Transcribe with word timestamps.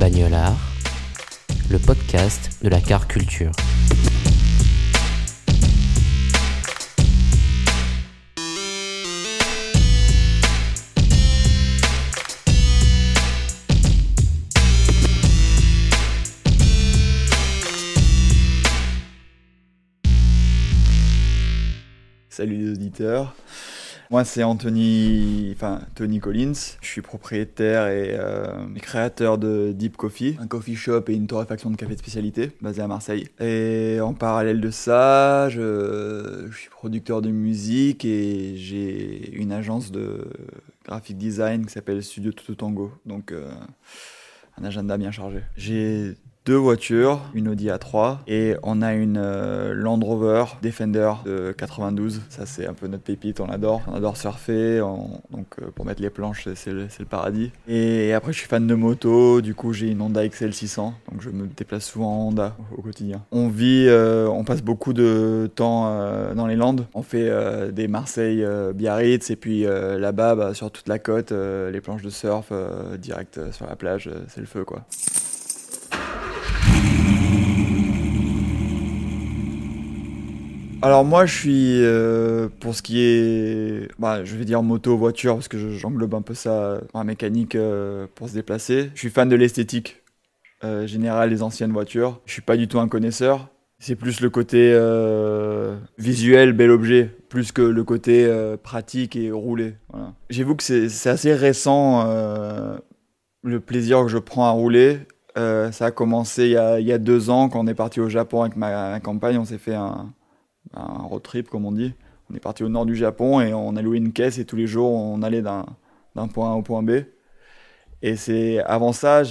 Bagnolard, 0.00 0.56
le 1.70 1.78
podcast 1.78 2.62
de 2.62 2.70
la 2.70 2.80
car 2.80 3.06
culture. 3.06 3.52
Salut 22.30 22.56
les 22.56 22.72
auditeurs. 22.72 23.34
Moi, 24.10 24.24
c'est 24.24 24.42
Anthony, 24.42 25.52
enfin 25.54 25.82
Tony 25.94 26.18
Collins. 26.18 26.52
Je 26.80 26.86
suis 26.88 27.00
propriétaire 27.00 27.86
et 27.86 28.16
euh, 28.18 28.66
créateur 28.82 29.38
de 29.38 29.70
Deep 29.70 29.96
Coffee, 29.96 30.36
un 30.40 30.48
coffee 30.48 30.74
shop 30.74 31.04
et 31.06 31.14
une 31.14 31.28
torréfaction 31.28 31.70
de 31.70 31.76
café 31.76 31.94
de 31.94 31.98
spécialité 32.00 32.50
basé 32.60 32.82
à 32.82 32.88
Marseille. 32.88 33.28
Et 33.38 34.00
en 34.00 34.12
parallèle 34.12 34.60
de 34.60 34.72
ça, 34.72 35.48
je, 35.48 36.50
suis 36.52 36.70
producteur 36.70 37.22
de 37.22 37.30
musique 37.30 38.04
et 38.04 38.56
j'ai 38.56 39.32
une 39.32 39.52
agence 39.52 39.92
de 39.92 40.26
graphic 40.84 41.16
design 41.16 41.64
qui 41.64 41.72
s'appelle 41.72 42.02
Studio 42.02 42.32
Toto 42.32 42.56
Tango. 42.56 42.90
Donc, 43.06 43.30
euh, 43.30 43.48
un 44.58 44.64
agenda 44.64 44.98
bien 44.98 45.12
chargé. 45.12 45.44
Deux 46.46 46.56
voitures, 46.56 47.20
une 47.34 47.48
Audi 47.48 47.68
A3 47.68 48.18
et 48.26 48.56
on 48.62 48.80
a 48.80 48.94
une 48.94 49.18
euh, 49.18 49.74
Land 49.74 50.00
Rover 50.02 50.44
Defender 50.62 51.12
de 51.26 51.52
92. 51.52 52.22
Ça 52.30 52.46
c'est 52.46 52.66
un 52.66 52.72
peu 52.72 52.86
notre 52.86 53.02
pépite, 53.04 53.40
on 53.40 53.48
adore. 53.50 53.82
On 53.86 53.94
adore 53.94 54.16
surfer, 54.16 54.80
on- 54.80 55.20
donc 55.30 55.46
euh, 55.60 55.66
pour 55.74 55.84
mettre 55.84 56.00
les 56.00 56.08
planches 56.08 56.48
c'est- 56.54 56.72
le, 56.72 56.88
paradis. 57.08 57.52
Et 57.68 58.14
après 58.14 58.32
je 58.32 58.38
suis 58.38 58.48
fan 58.48 58.66
de 58.66 58.74
moto, 58.74 59.42
du 59.42 59.54
coup 59.54 59.74
j'ai 59.74 59.88
une 59.90 60.00
Honda 60.00 60.26
XL 60.26 60.54
600, 60.54 60.94
donc 61.12 61.20
je 61.20 61.28
me 61.28 61.46
déplace 61.46 61.84
souvent 61.84 62.08
en 62.10 62.28
Honda 62.28 62.56
au 62.76 62.80
quotidien. 62.80 63.22
On 63.32 63.48
vit, 63.48 63.84
euh, 63.88 64.26
on 64.28 64.42
passe 64.44 64.62
beaucoup 64.62 64.94
de 64.94 65.50
temps 65.54 65.90
dans 66.34 66.46
les 66.46 66.56
Landes. 66.56 66.86
On 66.94 67.02
fait 67.02 67.30
des 67.72 67.86
Marseille 67.86 68.44
Biarritz 68.74 69.30
et 69.30 69.36
puis 69.36 69.64
là-bas 69.64 70.34
bah, 70.34 70.54
sur 70.54 70.70
toute 70.70 70.88
la 70.88 70.98
côte, 70.98 71.32
les 71.32 71.80
planches 71.82 72.02
de 72.02 72.10
surf 72.10 72.50
direct 72.98 73.52
sur 73.52 73.66
la 73.66 73.76
plage, 73.76 74.08
c'est 74.28 74.40
le 74.40 74.46
feu 74.46 74.64
quoi. 74.64 74.84
Alors 80.82 81.04
moi 81.04 81.26
je 81.26 81.34
suis 81.34 81.82
euh, 81.82 82.48
pour 82.60 82.74
ce 82.74 82.82
qui 82.82 83.00
est 83.00 83.88
bah, 83.98 84.24
je 84.24 84.34
vais 84.36 84.44
dire 84.46 84.62
moto 84.62 84.96
voiture 84.96 85.34
parce 85.34 85.48
que 85.48 85.58
je- 85.58 85.70
j'englobe 85.70 86.14
un 86.14 86.22
peu 86.22 86.34
ça 86.34 86.80
en 86.94 87.04
mécanique 87.04 87.54
euh, 87.54 88.06
pour 88.14 88.28
se 88.28 88.34
déplacer. 88.34 88.90
Je 88.94 89.00
suis 89.00 89.10
fan 89.10 89.28
de 89.28 89.36
l'esthétique 89.36 90.02
euh, 90.64 90.86
générale 90.86 91.30
des 91.30 91.42
anciennes 91.42 91.72
voitures. 91.72 92.20
Je 92.24 92.32
suis 92.32 92.42
pas 92.42 92.56
du 92.56 92.66
tout 92.66 92.80
un 92.80 92.88
connaisseur. 92.88 93.48
C'est 93.78 93.94
plus 93.96 94.20
le 94.20 94.30
côté 94.30 94.72
euh, 94.74 95.76
visuel, 95.98 96.52
bel 96.52 96.70
objet, 96.70 97.10
plus 97.28 97.52
que 97.52 97.62
le 97.62 97.84
côté 97.84 98.26
euh, 98.26 98.56
pratique 98.56 99.16
et 99.16 99.30
roulé. 99.30 99.74
Voilà. 99.90 100.12
J'avoue 100.28 100.54
que 100.54 100.62
c'est 100.62 101.08
assez 101.08 101.32
récent 101.34 102.04
euh, 102.06 102.76
le 103.42 103.60
plaisir 103.60 104.02
que 104.02 104.08
je 104.08 104.18
prends 104.18 104.46
à 104.46 104.50
rouler. 104.50 105.00
Ça 105.36 105.86
a 105.86 105.90
commencé 105.90 106.44
il 106.44 106.50
y 106.50 106.56
a, 106.58 106.80
il 106.80 106.86
y 106.86 106.92
a 106.92 106.98
deux 106.98 107.30
ans 107.30 107.48
quand 107.48 107.60
on 107.60 107.66
est 107.66 107.72
parti 107.74 107.98
au 107.98 108.10
Japon 108.10 108.42
avec 108.42 108.56
ma, 108.56 109.00
compagne. 109.00 109.38
On 109.38 109.46
s'est 109.46 109.56
fait 109.56 109.74
un, 109.74 110.12
un 110.74 111.02
road 111.02 111.22
trip, 111.22 111.48
comme 111.48 111.64
on 111.64 111.72
dit. 111.72 111.94
On 112.30 112.34
est 112.36 112.40
parti 112.40 112.62
au 112.62 112.68
nord 112.68 112.86
du 112.86 112.94
Japon 112.94 113.40
et 113.40 113.52
on 113.52 113.74
a 113.76 113.82
loué 113.82 113.98
une 113.98 114.12
caisse 114.12 114.38
et 114.38 114.44
tous 114.44 114.56
les 114.56 114.66
jours 114.66 114.92
on 114.92 115.22
allait 115.22 115.42
d'un 115.42 115.64
point 116.32 116.52
A 116.52 116.54
au 116.54 116.62
point 116.62 116.82
B. 116.82 117.02
Et 118.02 118.16
c'est 118.16 118.60
avant 118.60 118.92
ça, 118.92 119.22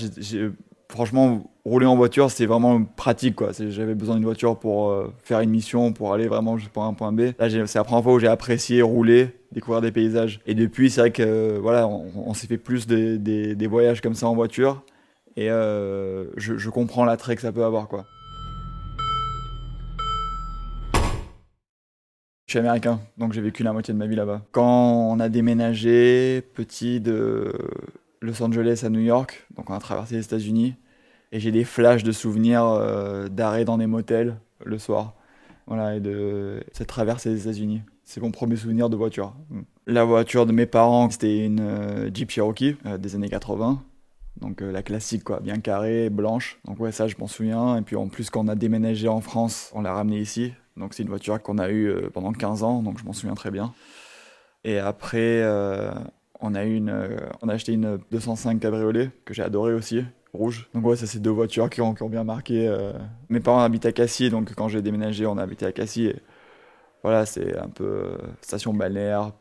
franchement, 0.89 1.51
rouler 1.65 1.85
en 1.85 1.95
voiture, 1.95 2.29
c'était 2.29 2.45
vraiment 2.45 2.83
pratique. 2.83 3.35
quoi. 3.35 3.51
J'avais 3.57 3.95
besoin 3.95 4.15
d'une 4.15 4.25
voiture 4.25 4.59
pour 4.59 4.89
euh, 4.89 5.13
faire 5.23 5.39
une 5.39 5.49
mission, 5.49 5.93
pour 5.93 6.13
aller 6.13 6.27
vraiment 6.27 6.57
juste 6.57 6.71
pour 6.71 6.83
un 6.83 6.93
point 6.93 7.11
B. 7.11 7.31
Là, 7.39 7.49
c'est 7.49 7.75
la 7.75 7.83
première 7.83 8.03
fois 8.03 8.13
où 8.13 8.19
j'ai 8.19 8.27
apprécié 8.27 8.81
rouler, 8.81 9.29
découvrir 9.51 9.81
des 9.81 9.91
paysages. 9.91 10.39
Et 10.45 10.53
depuis, 10.53 10.89
c'est 10.89 11.01
vrai 11.01 11.11
que 11.11 11.23
euh, 11.23 11.59
voilà, 11.61 11.87
on, 11.87 12.33
s'est 12.33 12.47
fait 12.47 12.57
plus 12.57 12.85
des 12.85 13.67
voyages 13.67 14.01
comme 14.01 14.15
ça 14.15 14.27
en 14.27 14.35
voiture. 14.35 14.83
Et 15.35 15.49
euh, 15.49 16.25
je, 16.37 16.57
je 16.57 16.69
comprends 16.69 17.05
l'attrait 17.05 17.35
que 17.35 17.41
ça 17.41 17.51
peut 17.51 17.63
avoir. 17.63 17.87
quoi. 17.87 18.05
Je 22.49 22.53
suis 22.53 22.59
américain, 22.59 22.99
donc 23.19 23.31
j'ai 23.33 23.41
vécu 23.41 23.61
la 23.61 23.73
moitié 23.73 23.93
de 23.93 23.99
ma 23.99 24.07
vie 24.07 24.15
là-bas. 24.15 24.41
Quand 24.53 25.07
on 25.11 25.19
a 25.19 25.29
déménagé 25.29 26.41
petit 26.55 26.99
de 26.99 27.53
Los 28.21 28.41
Angeles 28.41 28.81
à 28.83 28.89
New 28.89 29.01
York, 29.01 29.45
donc 29.55 29.69
on 29.69 29.75
a 29.75 29.79
traversé 29.79 30.15
les 30.15 30.25
États-Unis, 30.25 30.73
et 31.31 31.39
j'ai 31.39 31.51
des 31.51 31.63
flashs 31.63 32.01
de 32.03 32.11
souvenirs 32.11 32.65
euh, 32.65 33.27
d'arrêt 33.27 33.65
dans 33.65 33.77
des 33.77 33.85
motels 33.85 34.37
le 34.65 34.79
soir, 34.79 35.13
voilà, 35.67 35.97
et 35.97 35.99
de 35.99 36.63
cette 36.71 36.87
traversée 36.87 37.29
des 37.29 37.41
États-Unis. 37.41 37.83
C'est 38.03 38.19
mon 38.19 38.31
premier 38.31 38.55
souvenir 38.55 38.89
de 38.89 38.95
voiture. 38.95 39.35
Mm. 39.51 39.59
La 39.85 40.03
voiture 40.03 40.47
de 40.47 40.51
mes 40.51 40.65
parents, 40.65 41.07
c'était 41.11 41.45
une 41.45 41.59
euh, 41.59 42.09
Jeep 42.11 42.31
Cherokee 42.31 42.77
euh, 42.87 42.97
des 42.97 43.13
années 43.13 43.29
80. 43.29 43.79
Donc 44.41 44.61
euh, 44.61 44.71
la 44.71 44.81
classique 44.81 45.23
quoi, 45.23 45.39
bien 45.39 45.59
carrée, 45.59 46.09
blanche. 46.09 46.59
Donc 46.65 46.79
ouais 46.79 46.91
ça 46.91 47.07
je 47.07 47.15
m'en 47.19 47.27
souviens. 47.27 47.77
Et 47.77 47.83
puis 47.83 47.95
en 47.95 48.07
plus 48.07 48.31
quand 48.31 48.45
on 48.45 48.47
a 48.47 48.55
déménagé 48.55 49.07
en 49.07 49.21
France, 49.21 49.71
on 49.75 49.81
l'a 49.81 49.93
ramenée 49.93 50.19
ici. 50.19 50.53
Donc 50.79 50.93
c'est 50.93 51.03
une 51.03 51.09
voiture 51.09 51.41
qu'on 51.41 51.57
a 51.57 51.69
eue 51.69 51.89
euh, 51.89 52.09
pendant 52.11 52.31
15 52.31 52.63
ans, 52.63 52.81
donc 52.81 52.97
je 52.99 53.05
m'en 53.05 53.13
souviens 53.13 53.35
très 53.35 53.51
bien. 53.51 53.73
Et 54.63 54.79
après 54.79 55.41
euh, 55.43 55.91
on 56.39 56.55
a 56.55 56.63
une, 56.63 56.89
euh, 56.89 57.17
on 57.41 57.49
a 57.49 57.53
acheté 57.53 57.73
une 57.73 57.99
205 58.11 58.59
cabriolet 58.59 59.11
que 59.25 59.33
j'ai 59.33 59.43
adoré 59.43 59.73
aussi, 59.73 60.03
rouge. 60.33 60.69
Donc 60.73 60.85
ouais 60.85 60.95
ça 60.95 61.05
c'est 61.05 61.19
deux 61.19 61.29
voitures 61.29 61.69
qui 61.69 61.81
ont, 61.81 61.93
bien 61.93 62.23
marqué. 62.23 62.73
Mes 63.27 63.41
parents 63.41 63.59
habitent 63.61 63.85
à 63.85 63.91
Cassis, 63.91 64.29
donc 64.29 64.53
quand 64.55 64.69
j'ai 64.69 64.81
déménagé 64.81 65.25
on 65.25 65.37
a 65.37 65.43
habité 65.43 65.65
à 65.65 65.71
Cassis. 65.71 66.13
Voilà 67.03 67.25
c'est 67.25 67.57
un 67.57 67.69
peu 67.69 68.17
station 68.41 68.73
balnéaire, 68.73 69.31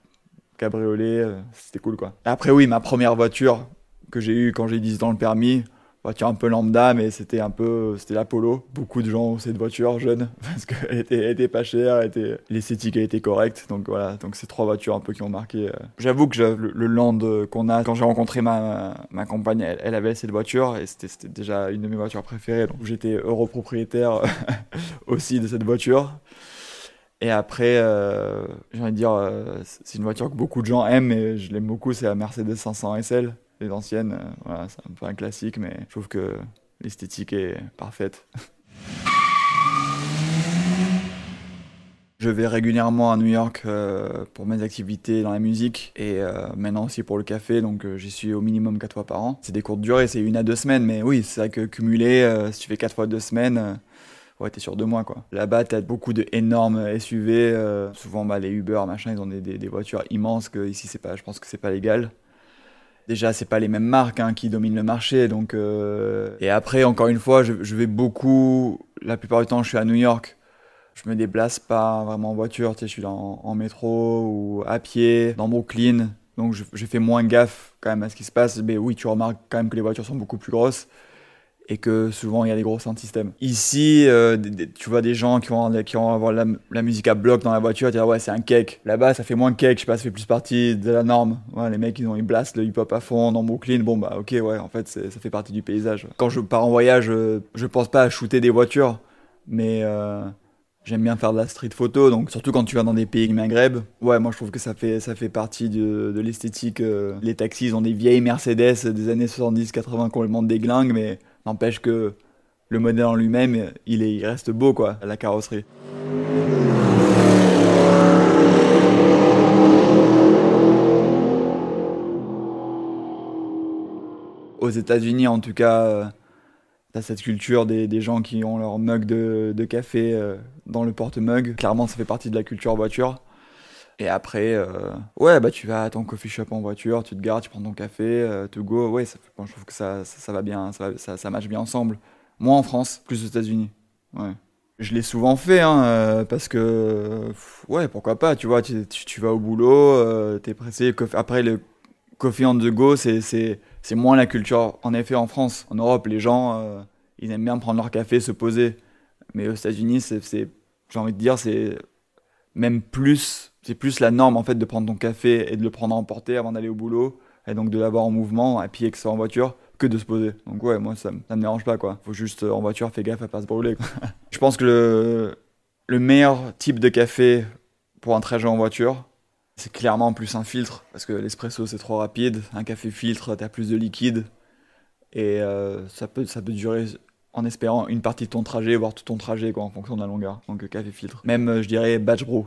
cabriolet, 0.59 1.25
c'était 1.53 1.79
cool 1.79 1.97
quoi. 1.97 2.15
Après 2.25 2.51
oui 2.51 2.67
ma 2.67 2.81
première 2.81 3.15
voiture 3.15 3.69
que 4.11 4.19
j'ai 4.21 4.33
eu 4.33 4.53
quand 4.53 4.67
j'ai 4.67 4.81
10 4.81 5.03
ans 5.05 5.13
le 5.13 5.19
permis. 5.19 5.65
Voiture 6.09 6.29
un 6.29 6.35
peu 6.35 6.49
lambda, 6.49 6.95
mais 6.95 7.11
c'était 7.11 7.41
un 7.41 7.51
peu, 7.51 7.97
c'était 7.99 8.15
la 8.15 8.25
Polo. 8.25 8.65
Beaucoup 8.73 9.03
de 9.03 9.11
gens 9.11 9.25
ont 9.25 9.39
cette 9.39 9.59
voiture 9.59 9.99
jeune 9.99 10.31
parce 10.43 10.65
qu'elle 10.65 10.99
était, 10.99 11.49
pas 11.49 11.63
chère, 11.63 12.01
était, 12.01 12.39
l'esthétique 12.49 12.97
était 12.97 13.21
correcte. 13.21 13.67
Donc 13.69 13.87
voilà, 13.89 14.17
donc 14.17 14.35
c'est 14.35 14.47
trois 14.47 14.65
voitures 14.65 14.95
un 14.95 15.01
peu 15.01 15.13
qui 15.13 15.21
ont 15.21 15.29
marqué. 15.29 15.69
euh. 15.69 15.73
J'avoue 15.99 16.27
que 16.27 16.41
le, 16.41 16.87
land 16.87 17.19
qu'on 17.51 17.69
a, 17.69 17.85
quand 17.85 17.95
j'ai 17.95 18.05
rencontré 18.05 18.41
ma, 18.41 18.95
ma 19.11 19.27
compagne, 19.27 19.61
elle, 19.61 19.79
elle 19.83 19.95
avait 19.95 20.15
cette 20.15 20.31
voiture 20.31 20.79
et 20.79 20.87
c'était, 20.87 21.29
déjà 21.29 21.69
une 21.69 21.83
de 21.83 21.89
mes 21.89 21.97
voitures 21.97 22.23
préférées. 22.23 22.67
Donc 22.67 22.85
j'étais 22.85 23.13
heureux 23.13 23.47
propriétaire 23.47 24.23
aussi 25.07 25.41
de 25.41 25.47
cette 25.47 25.63
voiture. 25.63 26.19
Et 27.21 27.31
après, 27.31 27.77
euh, 27.77 28.47
j'ai 28.73 28.81
envie 28.81 28.93
de 28.93 28.97
dire, 28.97 29.13
euh, 29.13 29.61
c'est 29.63 29.99
une 29.99 30.05
voiture 30.05 30.31
que 30.31 30.37
beaucoup 30.37 30.63
de 30.63 30.67
gens 30.67 30.87
aiment 30.87 31.13
et 31.13 31.37
je 31.37 31.53
l'aime 31.53 31.67
beaucoup, 31.67 31.93
c'est 31.93 32.07
la 32.07 32.15
Mercedes 32.15 32.55
500 32.55 33.03
SL 33.03 33.35
les 33.61 33.71
anciennes, 33.71 34.13
euh, 34.13 34.31
voilà, 34.45 34.69
c'est 34.69 34.81
un 34.89 34.93
peu 34.95 35.07
un 35.07 35.15
classique, 35.15 35.59
mais 35.59 35.77
je 35.87 35.91
trouve 35.91 36.09
que 36.09 36.37
l'esthétique 36.81 37.33
est 37.33 37.57
parfaite. 37.77 38.27
Je 42.21 42.31
vais 42.31 42.49
régulièrement 42.49 43.13
à 43.13 43.17
New 43.17 43.27
York 43.27 43.63
euh, 43.65 44.25
pour 44.35 44.45
mes 44.45 44.63
activités 44.65 45.23
dans 45.23 45.31
la 45.31 45.39
musique 45.39 45.93
et 45.95 46.17
euh, 46.21 46.49
maintenant 46.57 46.85
aussi 46.87 47.05
pour 47.05 47.17
le 47.17 47.23
café, 47.23 47.63
donc 47.63 47.87
j'y 47.97 48.11
suis 48.11 48.35
au 48.35 48.41
minimum 48.41 48.79
4 48.81 48.95
fois 48.95 49.07
par 49.07 49.23
an. 49.23 49.39
C'est 49.41 49.53
des 49.53 49.63
courtes 49.63 49.81
durées, 49.81 50.09
c'est 50.09 50.21
une 50.21 50.37
à 50.37 50.43
deux 50.43 50.57
semaines, 50.57 50.83
mais 50.85 51.01
oui, 51.03 51.23
c'est 51.23 51.43
vrai 51.43 51.51
que 51.51 51.65
cumulé, 51.67 52.29
si 52.51 52.61
tu 52.61 52.69
fais 52.69 52.77
4 52.77 52.95
fois 52.97 53.07
deux 53.07 53.21
semaines, 53.21 53.79
ouais, 54.41 54.51
t'es 54.51 54.61
sur 54.61 54.77
deux 54.77 54.87
mois 54.87 55.05
quoi. 55.05 55.27
Là-bas, 55.33 55.65
t'as 55.65 55.81
beaucoup 55.83 56.13
de 56.13 56.27
énormes 56.33 56.87
SUV, 56.99 57.57
souvent 57.95 58.25
bah, 58.25 58.39
les 58.41 58.51
Uber, 58.51 58.83
machin, 58.87 59.13
ils 59.13 59.21
ont 59.21 59.27
des, 59.27 59.41
des- 59.41 59.59
des 59.59 59.69
voitures 59.69 60.05
immenses 60.11 60.49
que 60.49 60.67
ici, 60.69 60.89
c'est 60.89 60.99
pas, 61.01 61.17
je 61.17 61.23
pense 61.25 61.41
que 61.41 61.47
c'est 61.49 61.59
pas 61.59 61.71
légal. 61.71 62.11
Déjà 63.09 63.33
c'est 63.33 63.47
pas 63.47 63.59
les 63.59 63.69
mêmes 63.69 63.85
marques 63.85 64.21
hein, 64.21 64.35
qui 64.35 64.51
dominent 64.51 64.77
le 64.77 64.83
marché 64.83 65.27
donc 65.27 65.55
euh, 65.55 66.37
et 66.41 66.51
après 66.51 66.85
encore 66.85 67.09
une 67.09 67.19
fois 67.19 67.43
je, 67.43 67.53
vais 67.53 67.87
beaucoup 67.87 68.79
la 69.03 69.17
plupart 69.17 69.41
du 69.41 69.47
temps 69.47 69.63
je 69.63 69.71
suis 69.71 69.79
à 69.79 69.85
New 69.85 69.95
York. 69.95 70.37
Je 70.95 71.09
me 71.09 71.15
déplace 71.15 71.61
pas 71.61 72.05
vraiment 72.05 72.33
en 72.33 72.35
voiture 72.35 72.75
je 72.81 72.87
suis 72.87 73.05
en, 73.05 73.55
métro 73.55 74.23
ou 74.27 74.65
à 74.67 74.79
pied 74.79 75.33
dans 75.35 75.49
Brooklyn. 75.49 76.11
Donc 76.37 76.55
j'ai 76.73 76.87
fait 76.87 76.99
moins 76.99 77.25
gaffe 77.25 77.73
quand 77.81 77.91
même 77.91 78.03
à 78.03 78.09
ce 78.09 78.17
qui 78.17 78.25
se 78.25 78.33
passe. 78.33 78.61
Mais 78.63 78.77
oui 78.77 78.95
tu 78.95 79.07
remarques 79.07 79.39
quand 79.49 79.59
même 79.59 79.71
que 79.71 79.77
les 79.77 79.83
voitures 79.83 80.05
sont 80.05 80.17
beaucoup 80.17 80.39
plus 80.39 80.51
grosses 80.51 80.89
et 81.69 81.77
que 81.79 82.11
souvent 82.11 82.45
il 82.45 82.49
y 82.49 82.51
a 82.51 82.57
des 82.57 82.63
gros 82.63 82.79
sound 82.79 82.99
systems. 82.99 83.33
Ici, 83.41 84.07
euh, 84.07 84.37
tu 84.75 84.89
vois 84.89 85.03
des 85.03 85.15
gens 85.15 85.41
qui 85.41 85.49
vont, 85.49 85.83
qui 85.83 85.97
vont 85.97 86.13
avoir 86.13 86.33
la, 86.33 86.83
musique 86.83 87.09
à 87.09 87.15
bloc 87.15 87.43
dans 87.43 87.53
la 87.53 87.59
voiture, 87.59 87.91
tu 87.91 87.97
dis 87.97 88.03
ouais 88.03 88.19
c'est 88.19 88.31
un 88.31 88.41
cake. 88.41 88.81
Là-bas 88.85 89.15
ça 89.15 89.25
fait 89.25 89.35
moins 89.35 89.53
cake, 89.53 89.79
je 89.79 89.81
sais 89.83 89.87
pas, 89.87 89.97
ça 89.97 90.05
fait 90.05 90.11
plus 90.11 90.27
partie 90.27 90.77
de 90.77 90.91
la 90.91 91.03
norme. 91.03 91.41
Les 91.71 91.79
mecs 91.79 91.99
ils 91.99 92.07
ont 92.07 92.17
ils 92.17 92.23
blastent 92.23 92.57
le 92.57 92.65
hip-hop 92.65 92.93
à 92.93 93.01
fond 93.01 93.33
dans 93.33 93.43
Brooklyn, 93.43 93.81
bon 93.81 93.97
bah 93.99 94.17
ok 94.19 94.35
ouais 94.43 94.59
en 94.59 94.69
fait 94.69 94.89
ça 94.89 95.21
fait 95.21 95.31
partie 95.31 95.53
du 95.53 95.63
paysage. 95.63 96.07
Quand 96.17 96.31
je 96.31 96.41
pars 96.41 96.65
en 96.65 96.71
voyage, 96.71 97.05
je, 97.05 97.41
je 97.55 97.67
pense 97.67 97.91
pas 97.91 98.03
à 98.03 98.11
shooter 98.11 98.41
des 98.41 98.51
voitures, 98.51 99.01
mais 99.47 99.81
euh, 99.83 100.25
J'aime 100.89 101.03
bien 101.03 101.17
faire 101.17 101.35
de 101.35 101.37
la 101.37 101.47
street 101.47 101.69
photo, 101.75 102.09
donc 102.09 102.31
surtout 102.31 102.51
quand 102.51 102.65
tu 102.65 102.75
vas 102.75 102.83
dans 102.83 102.95
des 102.95 103.05
pays 103.05 103.31
Maghreb. 103.31 103.81
Ouais, 104.01 104.19
moi 104.19 104.33
je 104.33 104.39
trouve 104.39 104.51
que 104.51 104.59
ça 104.59 104.73
fait, 104.73 105.01
ça 105.01 105.15
fait 105.15 105.29
partie 105.29 105.69
de, 105.69 106.19
l'esthétique. 106.19 106.81
Euh. 106.81 107.19
Les 107.21 107.35
taxis 107.35 107.75
ont 107.75 107.83
des 107.83 107.93
vieilles 107.93 108.23
Mercedes 108.23 108.91
des 108.91 109.11
années 109.11 109.27
70-80 109.27 110.09
complètement 110.09 110.43
déglingues, 110.43 110.95
mais 110.95 111.19
N'empêche 111.49 111.81
que 111.81 112.13
le 112.69 112.79
modèle 112.79 113.07
en 113.07 113.15
lui-même, 113.15 113.73
il, 113.87 114.27
reste 114.27 114.51
beau, 114.51 114.75
quoi, 114.75 114.99
la 115.03 115.17
carrosserie. 115.17 115.65
Aux 124.61 124.69
États-Unis, 124.69 125.27
en 125.27 125.41
tout 125.41 125.55
cas, 125.55 125.85
euh, 125.85 126.05
t'as 126.93 127.01
cette 127.01 127.23
culture 127.23 127.65
des, 127.65 128.01
gens 128.03 128.21
qui 128.21 128.45
ont 128.45 128.59
leur 128.59 128.79
mug 128.79 129.07
de, 129.07 129.65
café 129.65 130.13
euh, 130.13 130.37
dans 130.67 130.85
le 130.85 130.93
porte-mug. 130.93 131.57
Clairement, 131.57 131.87
ça 131.87 131.97
fait 131.97 132.05
partie 132.05 132.29
de 132.29 132.35
la 132.35 132.43
culture 132.43 132.77
voiture. 132.77 133.23
Et 134.01 134.09
après, 134.09 134.55
euh, 134.55 134.93
ouais, 135.19 135.41
bah 135.41 135.51
tu 135.51 135.67
vas 135.67 135.83
à 135.83 135.91
ton 135.91 136.05
coffee 136.05 136.29
shop 136.29 136.47
en 136.53 136.61
voiture, 136.61 137.03
tu 137.03 137.17
te 137.17 137.21
gares, 137.21 137.41
tu 137.41 137.51
prends 137.51 137.61
ton 137.61 137.73
café, 137.73 138.05
euh, 138.05 138.47
to 138.47 138.63
go. 138.63 138.89
Ouais, 138.89 139.05
je 139.05 139.53
trouve 139.53 139.65
que 139.65 139.73
ça, 139.73 140.05
ça, 140.05 140.33
va 140.33 140.43
bien, 140.43 140.71
ça, 140.73 140.97
ça, 140.97 141.17
ça 141.17 141.31
bien 141.31 141.59
ensemble. 141.59 141.99
Moi 142.39 142.55
en 142.55 142.63
France, 142.63 143.03
plus 143.07 143.25
aux 143.25 143.27
États-Unis. 143.27 143.71
Ouais. 144.15 144.33
Je 144.79 144.95
l'ai 144.95 145.03
souvent 145.03 145.35
fait, 145.35 145.61
hein, 145.61 145.83
euh, 145.83 146.25
parce 146.25 146.47
que, 146.47 147.33
ouais, 147.69 147.89
pourquoi 147.89 148.17
pas, 148.21 148.37
tu 148.37 148.47
vois, 148.47 148.63
tu, 148.63 148.87
tu, 148.87 149.21
vas 149.21 149.33
au 149.33 149.41
boulot, 149.41 149.95
euh, 149.95 150.39
t'es 150.39 150.55
pressé. 150.55 150.95
Après, 151.15 151.43
le 151.43 151.61
coffee 152.19 152.47
on 152.47 152.57
the 152.57 152.71
go, 152.71 152.95
c'est 152.95 153.61
moins 153.97 154.17
la 154.17 154.27
culture. 154.27 154.79
En 154.85 154.95
effet, 154.95 155.17
en 155.17 155.27
France, 155.27 155.67
en 155.71 155.75
Europe, 155.75 156.07
les 156.07 156.21
gens, 156.21 156.87
ils 157.19 157.33
aiment 157.33 157.45
bien 157.45 157.59
prendre 157.59 157.79
leur 157.81 157.91
café, 157.91 158.21
se 158.21 158.31
poser. 158.31 158.77
Mais 159.35 159.49
aux 159.49 159.55
États-Unis, 159.55 160.01
c'est, 160.01 160.49
j'ai 160.89 160.99
envie 160.99 161.13
de 161.13 161.19
dire, 161.19 161.37
c'est 161.37 161.77
même 162.55 162.81
plus 162.81 163.53
c'est 163.69 163.75
plus 163.75 164.01
la 164.01 164.11
norme 164.11 164.39
en 164.39 164.43
fait 164.43 164.55
de 164.55 164.65
prendre 164.65 164.87
ton 164.87 164.95
café 164.95 165.53
et 165.53 165.57
de 165.59 165.63
le 165.63 165.69
prendre 165.69 165.95
à 165.95 165.99
emporter 165.99 166.39
avant 166.39 166.53
d'aller 166.53 166.71
au 166.71 166.75
boulot 166.75 167.21
et 167.47 167.53
donc 167.53 167.69
de 167.69 167.79
l'avoir 167.79 168.05
en 168.05 168.11
mouvement 168.11 168.63
et 168.63 168.91
que 168.91 168.97
ça 168.97 169.11
en 169.11 169.17
voiture 169.17 169.57
que 169.77 169.87
de 169.87 169.99
se 169.99 170.07
poser. 170.07 170.33
Donc 170.47 170.63
ouais, 170.63 170.79
moi 170.79 170.97
ça, 170.97 171.11
ça 171.29 171.37
me 171.37 171.43
dérange 171.43 171.65
pas 171.65 171.77
quoi. 171.77 172.01
Faut 172.03 172.15
juste 172.15 172.45
euh, 172.45 172.51
en 172.51 172.63
voiture, 172.63 172.91
fais 172.91 173.03
gaffe 173.03 173.21
à 173.21 173.29
pas 173.29 173.43
se 173.43 173.47
brûler. 173.47 173.77
Je 174.31 174.39
pense 174.39 174.57
que 174.57 174.65
le, 174.65 175.37
le 175.87 175.99
meilleur 175.99 176.57
type 176.57 176.79
de 176.79 176.89
café 176.89 177.45
pour 178.01 178.17
un 178.17 178.21
trajet 178.21 178.49
en 178.49 178.57
voiture, 178.57 179.05
c'est 179.57 179.71
clairement 179.71 180.15
plus 180.15 180.35
un 180.35 180.45
filtre 180.45 180.87
parce 180.93 181.05
que 181.05 181.13
l'espresso 181.13 181.67
c'est 181.67 181.77
trop 181.77 181.99
rapide. 181.99 182.41
Un 182.55 182.65
café 182.65 182.91
filtre, 182.91 183.35
t'as 183.35 183.51
plus 183.51 183.69
de 183.69 183.77
liquide 183.77 184.25
et 185.13 185.43
euh, 185.43 185.87
ça 185.89 186.09
peut 186.09 186.25
ça 186.25 186.41
peut 186.41 186.53
durer 186.53 186.87
en 187.35 187.45
espérant 187.45 187.87
une 187.87 188.01
partie 188.01 188.25
de 188.25 188.31
ton 188.31 188.43
trajet, 188.43 188.77
voire 188.77 188.95
tout 188.95 189.05
ton 189.05 189.19
trajet 189.19 189.53
quoi, 189.53 189.63
en 189.63 189.71
fonction 189.71 189.95
de 189.95 190.01
la 190.01 190.07
longueur. 190.07 190.41
Donc 190.49 190.67
café 190.71 190.91
filtre. 190.91 191.21
Même 191.25 191.51
euh, 191.51 191.63
je 191.63 191.69
dirais 191.69 191.99
batch 191.99 192.25
brew. 192.25 192.47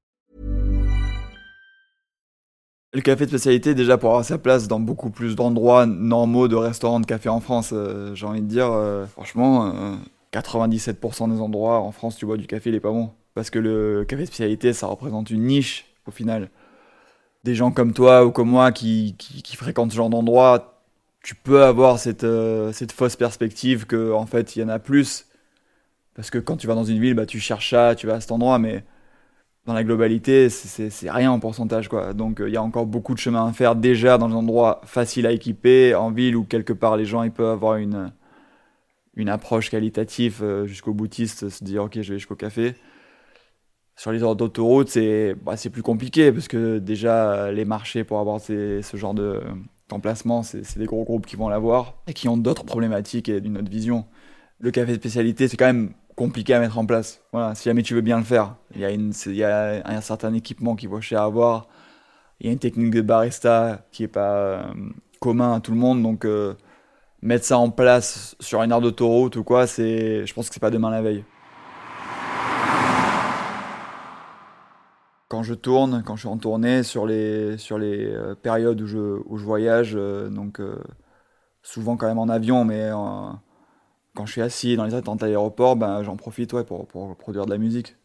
Le 2.93 2.99
café 2.99 3.25
de 3.25 3.29
spécialité 3.29 3.73
déjà 3.73 3.97
pour 3.97 4.09
avoir 4.09 4.25
sa 4.25 4.37
place 4.37 4.67
dans 4.67 4.79
beaucoup 4.79 5.11
plus 5.11 5.35
d'endroits 5.35 5.85
normaux 5.85 6.49
de 6.49 6.55
restaurants 6.55 6.99
de 6.99 7.05
café 7.05 7.29
en 7.29 7.39
France, 7.39 7.71
euh, 7.71 8.13
j'ai 8.15 8.25
envie 8.25 8.41
de 8.41 8.47
dire 8.47 8.69
euh, 8.69 9.05
franchement 9.05 9.97
97% 10.33 11.23
euh, 11.23 11.33
des 11.33 11.39
endroits 11.39 11.79
en 11.79 11.93
France 11.93 12.17
tu 12.17 12.25
bois 12.25 12.35
du 12.35 12.47
café, 12.47 12.69
il 12.69 12.75
est 12.75 12.81
pas 12.81 12.91
bon 12.91 13.11
parce 13.33 13.49
que 13.49 13.59
le 13.59 14.03
café 14.03 14.23
de 14.23 14.27
spécialité 14.27 14.73
ça 14.73 14.87
représente 14.87 15.29
une 15.29 15.45
niche 15.45 15.85
au 16.05 16.11
final 16.11 16.49
des 17.45 17.55
gens 17.55 17.71
comme 17.71 17.93
toi 17.93 18.25
ou 18.25 18.31
comme 18.31 18.49
moi 18.49 18.73
qui, 18.73 19.15
qui, 19.17 19.55
fréquentent 19.55 19.91
ce 19.91 19.95
genre 19.95 20.09
d'endroit, 20.09 20.81
tu 21.23 21.33
peux 21.33 21.63
avoir 21.63 21.97
cette, 21.97 22.25
cette 22.73 22.91
fausse 22.91 23.15
perspective 23.15 23.85
que 23.85 24.11
en 24.11 24.25
fait 24.25 24.55
il 24.55 24.61
y 24.61 24.63
en 24.63 24.69
a 24.69 24.79
plus. 24.79 25.27
Parce 26.15 26.29
que 26.29 26.37
quand 26.37 26.57
tu 26.57 26.67
vas 26.67 26.75
dans 26.75 26.83
une 26.83 26.99
ville, 26.99 27.13
bah, 27.15 27.25
tu 27.25 27.39
cherches 27.39 27.71
ça, 27.71 27.95
tu 27.95 28.05
vas 28.07 28.15
à 28.15 28.21
cet 28.21 28.31
endroit, 28.31 28.59
mais 28.59 28.83
dans 29.65 29.73
la 29.73 29.83
globalité, 29.83 30.49
c'est 30.49 31.11
rien 31.11 31.31
en 31.31 31.39
pourcentage. 31.39 31.87
quoi. 31.87 32.13
Donc 32.13 32.41
euh, 32.41 32.49
il 32.49 32.53
y 32.53 32.57
a 32.57 32.63
encore 32.63 32.87
beaucoup 32.87 33.13
de 33.13 33.19
chemin 33.19 33.47
à 33.47 33.53
faire 33.53 33.75
déjà 33.75 34.17
dans 34.17 34.27
des 34.27 34.35
endroits 34.35 34.81
faciles 34.85 35.27
à 35.27 35.31
équiper, 35.31 35.93
en 35.93 36.11
ville 36.11 36.35
où 36.35 36.43
quelque 36.43 36.73
part 36.73 36.97
les 36.97 37.05
gens 37.05 37.23
ils 37.23 37.31
peuvent 37.31 37.51
avoir 37.51 37.75
une, 37.75 38.11
une 39.15 39.29
approche 39.29 39.69
qualitative 39.69 40.39
euh, 40.41 40.65
jusqu'au 40.65 40.93
boutiste, 40.93 41.49
se 41.49 41.63
dire 41.63 41.83
ok 41.83 42.01
je 42.01 42.13
vais 42.13 42.19
jusqu'au 42.19 42.35
café. 42.35 42.75
Sur 43.95 44.11
les 44.11 44.23
ordres 44.23 44.37
d'autoroute, 44.37 44.89
c'est 44.89 45.35
bah, 45.35 45.53
plus 45.71 45.83
compliqué 45.83 46.31
parce 46.31 46.47
que 46.47 46.79
déjà, 46.79 47.51
les 47.51 47.65
marchés 47.65 48.03
pour 48.03 48.19
avoir 48.19 48.39
ce 48.39 48.81
genre 48.95 49.13
d'emplacement, 49.89 50.41
c'est 50.41 50.79
des 50.79 50.85
gros 50.85 51.03
groupes 51.03 51.27
qui 51.27 51.35
vont 51.35 51.49
l'avoir 51.49 52.01
et 52.07 52.13
qui 52.13 52.27
ont 52.27 52.37
d'autres 52.37 52.63
problématiques 52.63 53.29
et 53.29 53.41
d'une 53.41 53.57
autre 53.57 53.69
vision. 53.69 54.05
Le 54.59 54.71
café 54.71 54.95
spécialité, 54.95 55.47
c'est 55.47 55.57
quand 55.57 55.67
même 55.67 55.93
compliqué 56.21 56.53
à 56.53 56.59
mettre 56.59 56.77
en 56.77 56.85
place. 56.85 57.19
Voilà, 57.31 57.55
si 57.55 57.63
jamais 57.63 57.81
tu 57.81 57.95
veux 57.95 58.01
bien 58.01 58.19
le 58.19 58.23
faire, 58.23 58.55
il 58.75 58.81
y 58.81 58.85
a, 58.85 58.91
une, 58.91 59.11
il 59.25 59.35
y 59.35 59.43
a 59.43 59.81
un 59.83 60.01
certain 60.01 60.31
équipement 60.35 60.75
qui 60.75 60.85
vaut 60.85 61.01
cher 61.01 61.21
à 61.21 61.25
avoir. 61.25 61.67
Il 62.39 62.45
y 62.45 62.49
a 62.49 62.53
une 62.53 62.59
technique 62.59 62.91
de 62.91 63.01
barista 63.01 63.87
qui 63.91 64.03
n'est 64.03 64.07
pas 64.07 64.35
euh, 64.35 64.63
commun 65.19 65.53
à 65.53 65.59
tout 65.61 65.71
le 65.71 65.77
monde, 65.77 66.03
donc 66.03 66.25
euh, 66.25 66.53
mettre 67.23 67.45
ça 67.45 67.57
en 67.57 67.71
place 67.71 68.35
sur 68.39 68.61
une 68.61 68.71
aire 68.71 68.81
d'autoroute 68.81 69.35
ou 69.35 69.43
quoi, 69.43 69.65
c'est, 69.65 70.23
je 70.27 70.33
pense 70.35 70.47
que 70.47 70.53
c'est 70.53 70.59
pas 70.59 70.69
demain 70.69 70.91
la 70.91 71.01
veille. 71.01 71.25
quand 75.27 75.43
je 75.43 75.53
tourne, 75.53 76.03
quand 76.05 76.17
je 76.17 76.21
suis 76.21 76.27
en 76.27 76.37
tournée, 76.37 76.83
sur 76.83 77.05
les, 77.07 77.57
sur 77.57 77.79
les 77.79 78.05
euh, 78.05 78.35
périodes 78.35 78.81
où 78.81 78.85
je, 78.85 79.21
où 79.25 79.37
je 79.37 79.45
voyage, 79.45 79.93
donc 79.93 80.61
souvent 81.63 81.95
quand 81.97 82.07
même 82.07 82.19
en 82.19 82.27
avion, 82.27 82.65
mais 82.65 82.91
quand 84.15 84.25
je 84.25 84.33
suis 84.33 84.41
assis 84.41 84.75
dans 84.75 84.85
les 84.85 84.93
attentes 84.93 85.23
à 85.23 85.27
l'aéroport, 85.27 85.75
ben, 85.75 86.03
j'en 86.03 86.15
profite 86.15 86.53
ouais, 86.53 86.63
pour, 86.63 86.87
pour, 86.87 87.15
produire 87.15 87.45
de 87.45 87.51
la 87.51 87.57
musique. 87.57 87.95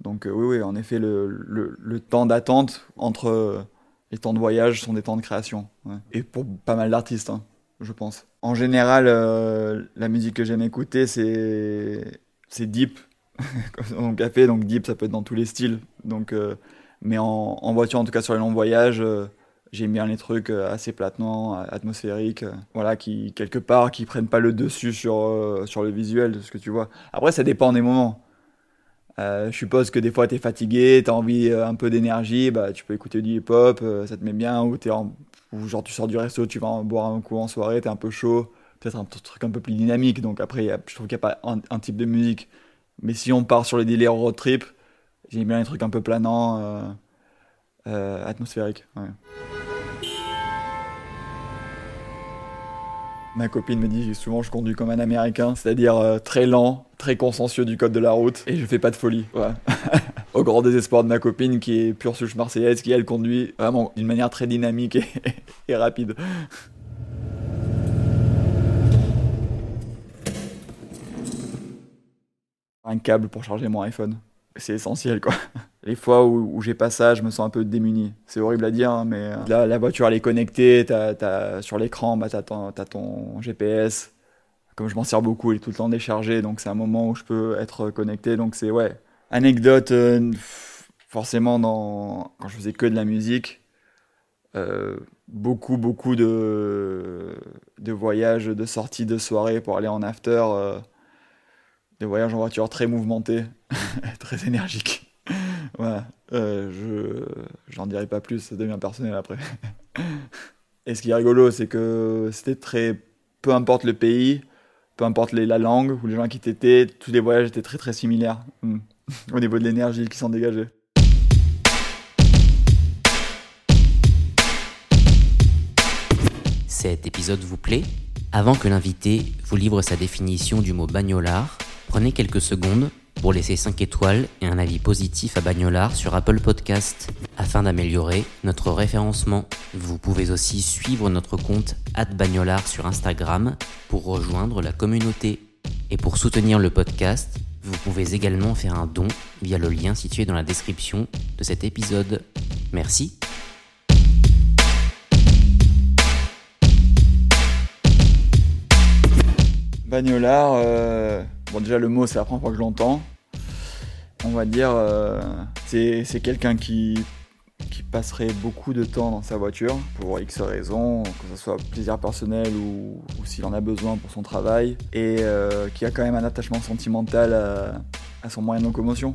Donc 0.00 0.26
oui, 0.26 0.56
oui, 0.56 0.62
en 0.62 0.74
effet, 0.74 0.98
le, 0.98 1.28
le, 1.28 1.76
le 1.78 2.00
temps 2.00 2.26
d'attente 2.26 2.88
entre 2.96 3.64
les 4.10 4.18
temps 4.18 4.32
de 4.32 4.38
voyage 4.40 4.80
sont 4.80 4.94
des 4.94 5.02
temps 5.02 5.16
de 5.16 5.22
création. 5.22 5.68
Et 6.10 6.24
pour 6.24 6.44
pas 6.64 6.74
mal 6.74 6.90
d'artistes, 6.90 7.30
hein, 7.30 7.44
je 7.80 7.92
pense. 7.92 8.26
En 8.40 8.56
général, 8.56 9.04
la 9.04 10.08
musique 10.08 10.34
que 10.34 10.44
j'aime 10.44 10.62
écouter, 10.62 11.06
c'est 11.06 12.66
deep, 12.66 12.98
Mon 13.96 14.14
café, 14.14 14.46
donc 14.46 14.64
deep, 14.64 14.86
ça 14.86 14.94
peut 14.94 15.06
être 15.06 15.12
dans 15.12 15.22
tous 15.22 15.34
les 15.34 15.46
styles. 15.46 15.78
Donc, 16.04 16.32
euh, 16.32 16.56
mais 17.00 17.18
en, 17.18 17.72
voiture, 17.72 17.98
en 17.98 18.04
tout 18.04 18.12
cas 18.12 18.22
sur 18.22 18.34
les 18.34 18.40
longs 18.40 18.52
voyages, 18.52 19.00
euh, 19.00 19.26
j'aime 19.72 19.92
bien 19.92 20.06
les 20.06 20.16
trucs 20.16 20.50
euh, 20.50 20.70
assez 20.72 20.92
platnants, 20.92 21.54
atmosphériques, 21.54 22.44
voilà, 22.74 22.96
qui 22.96 23.32
quelque 23.32 23.58
part 23.58 23.90
qui 23.90 24.06
prennent 24.06 24.28
pas 24.28 24.40
le 24.40 24.52
dessus 24.52 24.92
sur 24.92 25.62
sur 25.66 25.82
le 25.82 25.90
visuel 25.90 26.32
de 26.32 26.40
ce 26.40 26.50
que 26.50 26.58
tu 26.58 26.70
vois. 26.70 26.88
Après, 27.12 27.32
ça 27.32 27.42
dépend 27.42 27.72
des 27.72 27.80
moments. 27.82 28.24
je 29.18 29.50
suppose 29.52 29.90
que 29.90 29.98
des 29.98 30.10
fois 30.10 30.28
tu 30.28 30.36
es 30.36 30.38
fatigué, 30.38 31.02
tu 31.04 31.10
as 31.10 31.14
envie 31.14 31.52
un 31.52 31.74
peu 31.74 31.90
d'énergie, 31.90 32.50
bah, 32.50 32.72
tu 32.72 32.84
peux 32.84 32.94
écouter 32.94 33.22
du 33.22 33.36
hip-hop, 33.36 33.80
ça 34.06 34.16
te 34.16 34.24
met 34.24 34.32
bien, 34.32 34.62
ou, 34.64 34.78
genre 35.68 35.84
tu 35.84 35.92
sors 35.92 36.08
du 36.08 36.16
resto, 36.16 36.46
tu 36.46 36.58
vas 36.58 36.82
boire 36.82 37.06
un 37.06 37.20
coup 37.20 37.36
en 37.38 37.48
soirée, 37.48 37.80
tu 37.80 37.88
es 37.88 37.90
un 37.90 37.96
peu 37.96 38.10
chaud, 38.10 38.52
peut-être 38.80 38.96
un 38.96 39.04
truc 39.04 39.44
un 39.44 39.50
peu 39.50 39.60
plus 39.60 39.74
dynamique. 39.74 40.20
Donc 40.20 40.40
après, 40.40 40.66
je 40.86 40.94
trouve 40.94 41.06
qu'il 41.06 41.16
n'y 41.16 41.24
a 41.24 41.34
pas 41.34 41.40
un, 41.44 41.78
type 41.78 41.96
de 41.96 42.04
musique. 42.06 42.48
Mais 43.02 43.14
si 43.14 43.32
on 43.32 43.44
part 43.44 43.66
sur 43.66 43.78
les 43.78 43.84
délires 43.84 44.14
road 44.14 44.36
trip, 44.36 44.64
j'aime 45.30 45.44
bien 45.48 45.58
les 45.58 45.64
trucs 45.64 45.82
un 45.82 45.90
peu 45.90 46.02
planants, 46.02 46.96
euh, 47.86 48.24
atmosphériques. 48.26 48.84
Ma 53.34 53.48
copine 53.48 53.80
me 53.80 53.88
dit 53.88 54.14
souvent 54.14 54.42
je 54.42 54.50
conduis 54.50 54.74
comme 54.74 54.90
un 54.90 54.98
américain, 54.98 55.54
c'est-à-dire 55.54 55.96
euh, 55.96 56.18
très 56.18 56.46
lent, 56.46 56.86
très 56.98 57.16
consciencieux 57.16 57.64
du 57.64 57.76
code 57.76 57.92
de 57.92 58.00
la 58.00 58.12
route, 58.12 58.44
et 58.46 58.56
je 58.56 58.66
fais 58.66 58.78
pas 58.78 58.90
de 58.90 58.96
folie. 58.96 59.24
Au 60.34 60.44
grand 60.44 60.62
désespoir 60.62 61.02
de 61.02 61.08
ma 61.08 61.18
copine 61.18 61.58
qui 61.58 61.78
est 61.80 61.92
pure 61.94 62.16
souche 62.16 62.34
marseillaise, 62.34 62.82
qui 62.82 62.92
elle 62.92 63.04
conduit 63.04 63.54
vraiment 63.58 63.92
d'une 63.96 64.06
manière 64.06 64.30
très 64.30 64.46
dynamique 64.46 64.98
et 65.68 65.76
rapide. 65.76 66.14
un 72.84 72.98
câble 72.98 73.28
pour 73.28 73.44
charger 73.44 73.68
mon 73.68 73.82
iPhone. 73.82 74.18
C'est 74.56 74.74
essentiel, 74.74 75.20
quoi. 75.20 75.34
Les 75.84 75.96
fois 75.96 76.24
où, 76.26 76.60
j'ai 76.62 76.74
pas 76.74 76.90
ça, 76.90 77.14
je 77.14 77.22
me 77.22 77.30
sens 77.30 77.46
un 77.46 77.50
peu 77.50 77.64
démuni. 77.64 78.14
C'est 78.26 78.38
horrible 78.38 78.64
à 78.64 78.70
dire, 78.70 78.90
hein, 78.90 79.04
mais 79.04 79.32
euh, 79.32 79.36
là, 79.48 79.66
la 79.66 79.78
voiture, 79.78 80.06
elle 80.06 80.14
est 80.14 80.20
connectée. 80.20 80.86
sur 81.60 81.78
l'écran, 81.78 82.16
bah, 82.16 82.28
t'as 82.28 82.42
ton, 82.42 82.68
as 82.68 82.84
ton 82.84 83.40
GPS. 83.40 84.12
Comme 84.76 84.88
je 84.88 84.94
m'en 84.94 85.04
sers 85.04 85.20
beaucoup, 85.22 85.52
il 85.52 85.56
est 85.56 85.58
tout 85.58 85.70
le 85.70 85.76
temps 85.76 85.88
déchargé, 85.88 86.40
donc 86.40 86.60
c'est 86.60 86.68
un 86.68 86.74
moment 86.74 87.08
où 87.08 87.14
je 87.14 87.24
peux 87.24 87.58
être 87.58 87.90
connecté. 87.90 88.36
Donc 88.36 88.54
c'est, 88.54 88.70
ouais, 88.70 88.96
anecdote, 89.30 89.90
euh, 89.90 90.32
forcément, 91.08 91.58
quand 92.38 92.48
je 92.48 92.56
faisais 92.56 92.72
que 92.72 92.86
de 92.86 92.94
la 92.94 93.04
musique, 93.04 93.60
euh, 94.54 94.98
beaucoup, 95.28 95.78
beaucoup 95.78 96.14
de, 96.14 97.34
de 97.80 97.92
voyages, 97.92 98.46
de 98.46 98.64
sorties, 98.66 99.06
de 99.06 99.18
soirées 99.18 99.60
pour 99.60 99.76
aller 99.76 99.88
en 99.88 100.02
after 100.02 100.44
des 102.02 102.06
voyages 102.06 102.34
en 102.34 102.38
voiture 102.38 102.68
très 102.68 102.88
mouvementés, 102.88 103.44
très 104.18 104.44
énergiques. 104.44 105.14
voilà, 105.78 106.08
euh, 106.32 106.68
je 106.72 107.24
j'en 107.68 107.86
dirai 107.86 108.08
pas 108.08 108.20
plus, 108.20 108.40
ça 108.40 108.56
devient 108.56 108.76
personnel 108.80 109.14
après. 109.14 109.36
Et 110.86 110.96
ce 110.96 111.02
qui 111.02 111.10
est 111.10 111.14
rigolo, 111.14 111.52
c'est 111.52 111.68
que 111.68 112.30
c'était 112.32 112.56
très, 112.56 113.00
peu 113.40 113.54
importe 113.54 113.84
le 113.84 113.92
pays, 113.92 114.40
peu 114.96 115.04
importe 115.04 115.32
la 115.32 115.58
langue 115.58 115.96
ou 116.02 116.08
les 116.08 116.16
gens 116.16 116.26
qui 116.26 116.40
t'étaient, 116.40 116.86
tous 116.86 117.12
les 117.12 117.20
voyages 117.20 117.46
étaient 117.46 117.62
très 117.62 117.78
très 117.78 117.92
similaires 117.92 118.44
hmm. 118.62 118.78
au 119.32 119.38
niveau 119.38 119.60
de 119.60 119.64
l'énergie 119.64 120.08
qui 120.08 120.18
s'en 120.18 120.28
dégageait. 120.28 120.70
Cet 126.66 127.06
épisode 127.06 127.38
vous 127.38 127.58
plaît? 127.58 127.84
Avant 128.32 128.56
que 128.56 128.66
l'invité 128.66 129.22
vous 129.44 129.54
livre 129.54 129.82
sa 129.82 129.94
définition 129.94 130.62
du 130.62 130.72
mot 130.72 130.88
bagnolard, 130.88 131.58
Prenez 131.92 132.12
quelques 132.12 132.40
secondes 132.40 132.88
pour 133.20 133.34
laisser 133.34 133.54
5 133.54 133.82
étoiles 133.82 134.26
et 134.40 134.46
un 134.46 134.56
avis 134.56 134.78
positif 134.78 135.36
à 135.36 135.42
Bagnolard 135.42 135.94
sur 135.94 136.14
Apple 136.14 136.40
Podcast 136.40 137.12
afin 137.36 137.64
d'améliorer 137.64 138.24
notre 138.44 138.72
référencement. 138.72 139.44
Vous 139.74 139.98
pouvez 139.98 140.30
aussi 140.30 140.62
suivre 140.62 141.10
notre 141.10 141.36
compte 141.36 141.76
@bagnolard 142.16 142.66
sur 142.66 142.86
Instagram 142.86 143.56
pour 143.88 144.04
rejoindre 144.04 144.62
la 144.62 144.72
communauté. 144.72 145.38
Et 145.90 145.98
pour 145.98 146.16
soutenir 146.16 146.58
le 146.58 146.70
podcast, 146.70 147.38
vous 147.62 147.76
pouvez 147.84 148.14
également 148.14 148.54
faire 148.54 148.74
un 148.74 148.86
don 148.86 149.06
via 149.42 149.58
le 149.58 149.68
lien 149.68 149.94
situé 149.94 150.24
dans 150.24 150.32
la 150.32 150.44
description 150.44 151.06
de 151.36 151.44
cet 151.44 151.62
épisode. 151.62 152.22
Merci. 152.72 153.18
Bagnolard, 159.84 160.54
euh, 160.54 161.22
Bon, 161.52 161.60
déjà, 161.60 161.78
le 161.78 161.88
mot, 161.88 162.06
c'est 162.06 162.18
la 162.18 162.24
première 162.24 162.40
fois 162.40 162.50
que 162.50 162.56
je 162.56 162.60
l'entends. 162.60 163.02
On 164.24 164.30
va 164.30 164.46
dire, 164.46 164.70
euh, 164.70 165.20
c'est 165.66 166.20
quelqu'un 166.22 166.56
qui, 166.56 167.04
qui 167.70 167.82
passerait 167.82 168.32
beaucoup 168.40 168.72
de 168.72 168.84
temps 168.84 169.10
dans 169.10 169.20
sa 169.20 169.36
voiture 169.36 169.76
pour 170.00 170.18
X 170.18 170.40
raisons, 170.40 171.02
que 171.02 171.36
ce 171.36 171.36
soit 171.36 171.58
plaisir 171.70 171.98
personnel 171.98 172.48
ou, 172.56 173.02
s'il 173.24 173.44
en 173.44 173.52
a 173.52 173.60
besoin 173.60 173.98
pour 173.98 174.10
son 174.10 174.22
travail, 174.22 174.78
et 174.94 175.16
euh, 175.20 175.68
qui 175.74 175.84
a 175.84 175.90
quand 175.90 176.02
même 176.02 176.14
un 176.14 176.24
attachement 176.24 176.60
sentimental 176.62 177.34
à 178.22 178.30
son 178.30 178.40
moyen 178.40 178.62
de 178.62 178.66
locomotion. 178.66 179.14